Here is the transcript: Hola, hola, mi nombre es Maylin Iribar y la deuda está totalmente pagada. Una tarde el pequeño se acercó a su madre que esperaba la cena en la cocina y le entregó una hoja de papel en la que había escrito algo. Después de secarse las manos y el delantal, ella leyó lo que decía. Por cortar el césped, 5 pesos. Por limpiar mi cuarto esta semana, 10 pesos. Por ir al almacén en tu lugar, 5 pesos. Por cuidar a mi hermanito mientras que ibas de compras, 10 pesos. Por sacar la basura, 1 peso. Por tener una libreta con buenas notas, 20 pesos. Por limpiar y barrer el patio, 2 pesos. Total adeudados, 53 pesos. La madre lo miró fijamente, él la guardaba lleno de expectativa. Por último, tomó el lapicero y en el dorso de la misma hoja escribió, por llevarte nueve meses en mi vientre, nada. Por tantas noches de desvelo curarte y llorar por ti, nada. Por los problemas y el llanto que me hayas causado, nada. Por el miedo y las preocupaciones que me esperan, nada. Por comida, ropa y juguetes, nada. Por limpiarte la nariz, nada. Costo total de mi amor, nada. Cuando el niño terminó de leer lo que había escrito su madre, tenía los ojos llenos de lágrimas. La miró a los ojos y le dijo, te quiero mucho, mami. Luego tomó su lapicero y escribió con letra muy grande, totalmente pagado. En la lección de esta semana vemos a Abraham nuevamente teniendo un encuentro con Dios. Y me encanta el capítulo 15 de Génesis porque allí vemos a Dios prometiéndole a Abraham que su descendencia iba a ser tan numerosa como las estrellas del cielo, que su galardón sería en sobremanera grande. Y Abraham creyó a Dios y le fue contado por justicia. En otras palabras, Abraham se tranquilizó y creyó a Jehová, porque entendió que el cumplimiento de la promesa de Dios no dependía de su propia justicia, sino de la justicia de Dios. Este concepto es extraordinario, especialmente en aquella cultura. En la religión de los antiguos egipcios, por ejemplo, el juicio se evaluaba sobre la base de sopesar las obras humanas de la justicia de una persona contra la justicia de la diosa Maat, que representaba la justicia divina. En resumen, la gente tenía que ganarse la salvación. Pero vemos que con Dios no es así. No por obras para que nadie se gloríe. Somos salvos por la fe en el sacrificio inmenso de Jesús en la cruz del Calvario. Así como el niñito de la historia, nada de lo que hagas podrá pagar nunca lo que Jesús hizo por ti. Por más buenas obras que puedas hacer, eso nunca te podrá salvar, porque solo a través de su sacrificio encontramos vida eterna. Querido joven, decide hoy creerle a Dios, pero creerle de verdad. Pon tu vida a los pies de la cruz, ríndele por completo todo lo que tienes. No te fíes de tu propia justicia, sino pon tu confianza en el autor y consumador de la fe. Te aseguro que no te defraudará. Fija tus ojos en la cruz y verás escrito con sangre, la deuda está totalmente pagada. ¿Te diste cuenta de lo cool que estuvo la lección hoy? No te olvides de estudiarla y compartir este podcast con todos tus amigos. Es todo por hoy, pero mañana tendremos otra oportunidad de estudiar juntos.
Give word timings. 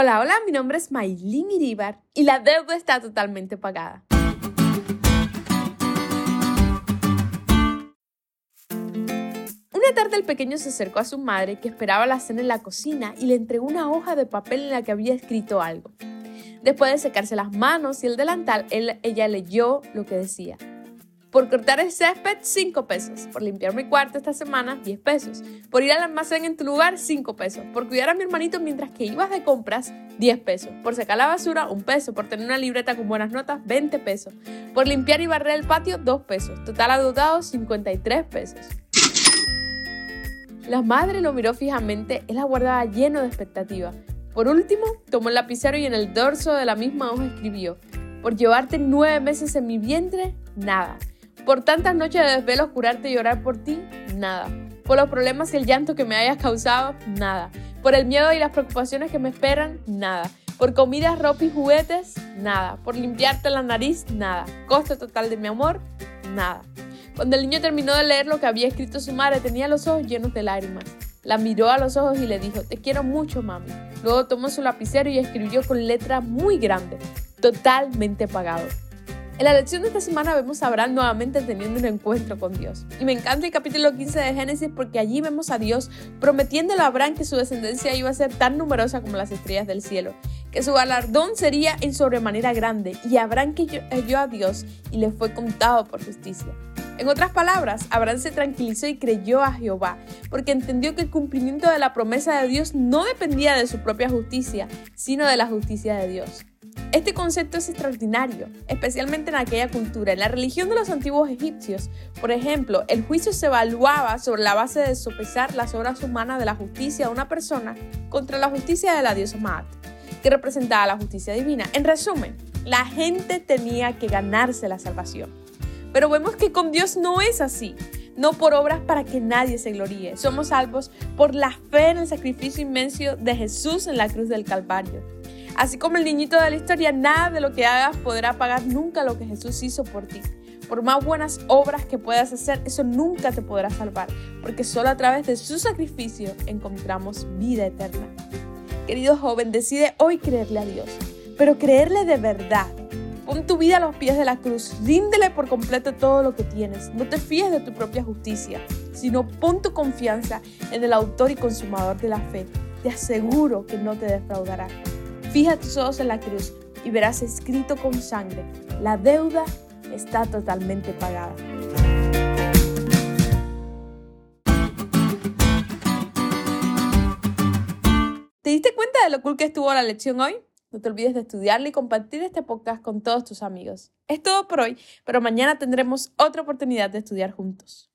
Hola, 0.00 0.20
hola, 0.20 0.34
mi 0.46 0.52
nombre 0.52 0.78
es 0.78 0.92
Maylin 0.92 1.50
Iribar 1.50 1.98
y 2.14 2.22
la 2.22 2.38
deuda 2.38 2.76
está 2.76 3.00
totalmente 3.00 3.56
pagada. 3.56 4.04
Una 8.70 9.94
tarde 9.96 10.14
el 10.14 10.22
pequeño 10.22 10.56
se 10.56 10.68
acercó 10.68 11.00
a 11.00 11.04
su 11.04 11.18
madre 11.18 11.58
que 11.58 11.66
esperaba 11.66 12.06
la 12.06 12.20
cena 12.20 12.42
en 12.42 12.46
la 12.46 12.62
cocina 12.62 13.16
y 13.18 13.26
le 13.26 13.34
entregó 13.34 13.66
una 13.66 13.90
hoja 13.90 14.14
de 14.14 14.24
papel 14.26 14.60
en 14.60 14.70
la 14.70 14.82
que 14.82 14.92
había 14.92 15.14
escrito 15.14 15.60
algo. 15.60 15.90
Después 16.62 16.92
de 16.92 16.98
secarse 16.98 17.34
las 17.34 17.50
manos 17.50 18.04
y 18.04 18.06
el 18.06 18.16
delantal, 18.16 18.66
ella 18.70 19.26
leyó 19.26 19.82
lo 19.94 20.06
que 20.06 20.14
decía. 20.14 20.58
Por 21.30 21.50
cortar 21.50 21.78
el 21.78 21.92
césped, 21.92 22.38
5 22.40 22.86
pesos. 22.86 23.28
Por 23.32 23.42
limpiar 23.42 23.74
mi 23.74 23.84
cuarto 23.84 24.16
esta 24.16 24.32
semana, 24.32 24.76
10 24.82 24.98
pesos. 25.00 25.42
Por 25.70 25.82
ir 25.82 25.92
al 25.92 26.02
almacén 26.02 26.46
en 26.46 26.56
tu 26.56 26.64
lugar, 26.64 26.96
5 26.96 27.36
pesos. 27.36 27.64
Por 27.74 27.86
cuidar 27.86 28.08
a 28.08 28.14
mi 28.14 28.22
hermanito 28.22 28.60
mientras 28.60 28.90
que 28.90 29.04
ibas 29.04 29.28
de 29.28 29.44
compras, 29.44 29.92
10 30.18 30.38
pesos. 30.40 30.70
Por 30.82 30.94
sacar 30.94 31.18
la 31.18 31.26
basura, 31.26 31.68
1 31.68 31.84
peso. 31.84 32.14
Por 32.14 32.28
tener 32.28 32.46
una 32.46 32.56
libreta 32.56 32.96
con 32.96 33.08
buenas 33.08 33.30
notas, 33.30 33.60
20 33.66 33.98
pesos. 33.98 34.32
Por 34.72 34.88
limpiar 34.88 35.20
y 35.20 35.26
barrer 35.26 35.58
el 35.58 35.66
patio, 35.66 35.98
2 35.98 36.22
pesos. 36.22 36.64
Total 36.64 36.92
adeudados, 36.92 37.46
53 37.46 38.24
pesos. 38.24 38.60
La 40.66 40.82
madre 40.82 41.20
lo 41.22 41.32
miró 41.32 41.54
fijamente, 41.54 42.24
él 42.28 42.36
la 42.36 42.44
guardaba 42.44 42.84
lleno 42.84 43.22
de 43.22 43.26
expectativa. 43.26 43.92
Por 44.34 44.48
último, 44.48 44.84
tomó 45.10 45.30
el 45.30 45.34
lapicero 45.34 45.78
y 45.78 45.86
en 45.86 45.94
el 45.94 46.12
dorso 46.12 46.52
de 46.52 46.66
la 46.66 46.76
misma 46.76 47.10
hoja 47.10 47.24
escribió, 47.24 47.78
por 48.20 48.36
llevarte 48.36 48.78
nueve 48.78 49.18
meses 49.18 49.54
en 49.56 49.66
mi 49.66 49.78
vientre, 49.78 50.34
nada. 50.56 50.98
Por 51.48 51.62
tantas 51.62 51.94
noches 51.94 52.20
de 52.20 52.30
desvelo 52.32 52.74
curarte 52.74 53.08
y 53.08 53.14
llorar 53.14 53.42
por 53.42 53.56
ti, 53.56 53.82
nada. 54.14 54.50
Por 54.84 54.98
los 54.98 55.08
problemas 55.08 55.54
y 55.54 55.56
el 55.56 55.64
llanto 55.64 55.94
que 55.94 56.04
me 56.04 56.14
hayas 56.14 56.36
causado, 56.36 56.94
nada. 57.06 57.50
Por 57.82 57.94
el 57.94 58.04
miedo 58.04 58.30
y 58.34 58.38
las 58.38 58.50
preocupaciones 58.50 59.10
que 59.10 59.18
me 59.18 59.30
esperan, 59.30 59.80
nada. 59.86 60.30
Por 60.58 60.74
comida, 60.74 61.16
ropa 61.16 61.44
y 61.46 61.50
juguetes, 61.50 62.16
nada. 62.36 62.76
Por 62.84 62.96
limpiarte 62.96 63.48
la 63.48 63.62
nariz, 63.62 64.04
nada. 64.10 64.44
Costo 64.66 64.98
total 64.98 65.30
de 65.30 65.38
mi 65.38 65.48
amor, 65.48 65.80
nada. 66.34 66.60
Cuando 67.16 67.36
el 67.36 67.48
niño 67.48 67.62
terminó 67.62 67.94
de 67.94 68.04
leer 68.04 68.26
lo 68.26 68.40
que 68.40 68.46
había 68.46 68.68
escrito 68.68 69.00
su 69.00 69.14
madre, 69.14 69.40
tenía 69.40 69.68
los 69.68 69.86
ojos 69.86 70.06
llenos 70.06 70.34
de 70.34 70.42
lágrimas. 70.42 70.84
La 71.22 71.38
miró 71.38 71.70
a 71.70 71.78
los 71.78 71.96
ojos 71.96 72.18
y 72.18 72.26
le 72.26 72.38
dijo, 72.38 72.60
te 72.60 72.76
quiero 72.76 73.02
mucho, 73.04 73.42
mami. 73.42 73.72
Luego 74.02 74.26
tomó 74.26 74.50
su 74.50 74.60
lapicero 74.60 75.08
y 75.08 75.18
escribió 75.18 75.62
con 75.66 75.86
letra 75.86 76.20
muy 76.20 76.58
grande, 76.58 76.98
totalmente 77.40 78.28
pagado. 78.28 78.66
En 79.38 79.44
la 79.44 79.52
lección 79.52 79.82
de 79.82 79.88
esta 79.88 80.00
semana 80.00 80.34
vemos 80.34 80.64
a 80.64 80.66
Abraham 80.66 80.94
nuevamente 80.94 81.40
teniendo 81.42 81.78
un 81.78 81.86
encuentro 81.86 82.36
con 82.40 82.58
Dios. 82.58 82.84
Y 82.98 83.04
me 83.04 83.12
encanta 83.12 83.46
el 83.46 83.52
capítulo 83.52 83.96
15 83.96 84.18
de 84.18 84.34
Génesis 84.34 84.68
porque 84.74 84.98
allí 84.98 85.20
vemos 85.20 85.50
a 85.50 85.60
Dios 85.60 85.92
prometiéndole 86.18 86.82
a 86.82 86.86
Abraham 86.86 87.14
que 87.14 87.24
su 87.24 87.36
descendencia 87.36 87.94
iba 87.94 88.10
a 88.10 88.14
ser 88.14 88.34
tan 88.34 88.58
numerosa 88.58 89.00
como 89.00 89.16
las 89.16 89.30
estrellas 89.30 89.68
del 89.68 89.80
cielo, 89.80 90.12
que 90.50 90.64
su 90.64 90.72
galardón 90.72 91.36
sería 91.36 91.76
en 91.80 91.94
sobremanera 91.94 92.52
grande. 92.52 92.96
Y 93.08 93.16
Abraham 93.18 93.54
creyó 93.54 94.18
a 94.18 94.26
Dios 94.26 94.66
y 94.90 94.96
le 94.96 95.12
fue 95.12 95.32
contado 95.32 95.84
por 95.84 96.04
justicia. 96.04 96.52
En 96.98 97.06
otras 97.06 97.30
palabras, 97.30 97.86
Abraham 97.90 98.18
se 98.18 98.32
tranquilizó 98.32 98.88
y 98.88 98.98
creyó 98.98 99.40
a 99.44 99.52
Jehová, 99.52 99.98
porque 100.30 100.50
entendió 100.50 100.96
que 100.96 101.02
el 101.02 101.10
cumplimiento 101.10 101.70
de 101.70 101.78
la 101.78 101.92
promesa 101.92 102.42
de 102.42 102.48
Dios 102.48 102.74
no 102.74 103.04
dependía 103.04 103.54
de 103.54 103.68
su 103.68 103.78
propia 103.84 104.08
justicia, 104.08 104.66
sino 104.96 105.28
de 105.28 105.36
la 105.36 105.46
justicia 105.46 105.94
de 105.94 106.08
Dios. 106.08 106.44
Este 106.90 107.12
concepto 107.12 107.58
es 107.58 107.68
extraordinario, 107.68 108.48
especialmente 108.66 109.28
en 109.28 109.36
aquella 109.36 109.68
cultura. 109.68 110.14
En 110.14 110.20
la 110.20 110.28
religión 110.28 110.70
de 110.70 110.74
los 110.74 110.88
antiguos 110.88 111.28
egipcios, 111.28 111.90
por 112.18 112.30
ejemplo, 112.30 112.84
el 112.88 113.04
juicio 113.04 113.34
se 113.34 113.44
evaluaba 113.44 114.18
sobre 114.18 114.42
la 114.42 114.54
base 114.54 114.80
de 114.80 114.96
sopesar 114.96 115.54
las 115.54 115.74
obras 115.74 116.02
humanas 116.02 116.38
de 116.38 116.46
la 116.46 116.54
justicia 116.54 117.06
de 117.06 117.12
una 117.12 117.28
persona 117.28 117.74
contra 118.08 118.38
la 118.38 118.48
justicia 118.48 118.94
de 118.94 119.02
la 119.02 119.14
diosa 119.14 119.36
Maat, 119.36 119.66
que 120.22 120.30
representaba 120.30 120.86
la 120.86 120.96
justicia 120.96 121.34
divina. 121.34 121.66
En 121.74 121.84
resumen, 121.84 122.34
la 122.64 122.86
gente 122.86 123.38
tenía 123.38 123.98
que 123.98 124.06
ganarse 124.06 124.66
la 124.66 124.78
salvación. 124.78 125.30
Pero 125.92 126.08
vemos 126.08 126.36
que 126.36 126.52
con 126.52 126.72
Dios 126.72 126.96
no 126.96 127.20
es 127.20 127.42
así. 127.42 127.74
No 128.16 128.32
por 128.32 128.54
obras 128.54 128.80
para 128.80 129.04
que 129.04 129.20
nadie 129.20 129.58
se 129.58 129.72
gloríe. 129.72 130.16
Somos 130.16 130.48
salvos 130.48 130.90
por 131.16 131.34
la 131.34 131.52
fe 131.70 131.90
en 131.90 131.98
el 131.98 132.08
sacrificio 132.08 132.62
inmenso 132.62 133.16
de 133.16 133.36
Jesús 133.36 133.86
en 133.86 133.96
la 133.96 134.08
cruz 134.08 134.28
del 134.28 134.44
Calvario. 134.44 135.02
Así 135.58 135.76
como 135.76 135.96
el 135.96 136.04
niñito 136.04 136.40
de 136.40 136.50
la 136.50 136.56
historia, 136.56 136.92
nada 136.92 137.30
de 137.30 137.40
lo 137.40 137.52
que 137.52 137.66
hagas 137.66 137.96
podrá 137.96 138.34
pagar 138.34 138.64
nunca 138.64 139.02
lo 139.02 139.18
que 139.18 139.26
Jesús 139.26 139.60
hizo 139.64 139.82
por 139.82 140.06
ti. 140.06 140.20
Por 140.68 140.84
más 140.84 141.04
buenas 141.04 141.40
obras 141.48 141.84
que 141.84 141.98
puedas 141.98 142.32
hacer, 142.32 142.62
eso 142.64 142.84
nunca 142.84 143.32
te 143.32 143.42
podrá 143.42 143.68
salvar, 143.68 144.06
porque 144.40 144.62
solo 144.62 144.88
a 144.88 144.96
través 144.96 145.26
de 145.26 145.34
su 145.34 145.58
sacrificio 145.58 146.30
encontramos 146.46 147.26
vida 147.38 147.66
eterna. 147.66 148.06
Querido 148.86 149.16
joven, 149.16 149.50
decide 149.50 149.96
hoy 149.98 150.18
creerle 150.18 150.60
a 150.60 150.64
Dios, 150.64 150.88
pero 151.36 151.58
creerle 151.58 152.04
de 152.04 152.18
verdad. 152.18 152.68
Pon 153.26 153.44
tu 153.44 153.58
vida 153.58 153.78
a 153.78 153.80
los 153.80 153.96
pies 153.96 154.16
de 154.16 154.24
la 154.24 154.36
cruz, 154.36 154.76
ríndele 154.84 155.30
por 155.30 155.48
completo 155.48 155.92
todo 155.92 156.22
lo 156.22 156.36
que 156.36 156.44
tienes. 156.44 156.94
No 156.94 157.08
te 157.08 157.18
fíes 157.18 157.50
de 157.50 157.58
tu 157.58 157.72
propia 157.72 158.04
justicia, 158.04 158.60
sino 158.92 159.26
pon 159.26 159.60
tu 159.60 159.72
confianza 159.72 160.40
en 160.70 160.84
el 160.84 160.92
autor 160.92 161.32
y 161.32 161.34
consumador 161.34 162.00
de 162.00 162.10
la 162.10 162.20
fe. 162.20 162.46
Te 162.84 162.90
aseguro 162.90 163.66
que 163.66 163.76
no 163.76 163.96
te 163.96 164.06
defraudará. 164.06 164.68
Fija 165.32 165.58
tus 165.58 165.76
ojos 165.76 166.00
en 166.00 166.08
la 166.08 166.18
cruz 166.18 166.54
y 166.84 166.90
verás 166.90 167.20
escrito 167.20 167.76
con 167.76 167.92
sangre, 167.92 168.44
la 168.80 168.96
deuda 168.96 169.44
está 169.92 170.24
totalmente 170.24 170.94
pagada. 170.94 171.36
¿Te 178.40 178.50
diste 178.50 178.74
cuenta 178.74 179.04
de 179.04 179.10
lo 179.10 179.20
cool 179.20 179.36
que 179.36 179.44
estuvo 179.44 179.72
la 179.74 179.82
lección 179.82 180.18
hoy? 180.18 180.34
No 180.70 180.80
te 180.80 180.88
olvides 180.88 181.12
de 181.12 181.20
estudiarla 181.20 181.68
y 181.68 181.72
compartir 181.72 182.22
este 182.22 182.42
podcast 182.42 182.82
con 182.82 183.02
todos 183.02 183.24
tus 183.24 183.42
amigos. 183.42 183.92
Es 184.06 184.22
todo 184.22 184.48
por 184.48 184.60
hoy, 184.60 184.78
pero 185.04 185.20
mañana 185.20 185.58
tendremos 185.58 186.12
otra 186.16 186.40
oportunidad 186.40 186.88
de 186.88 186.98
estudiar 186.98 187.32
juntos. 187.32 187.86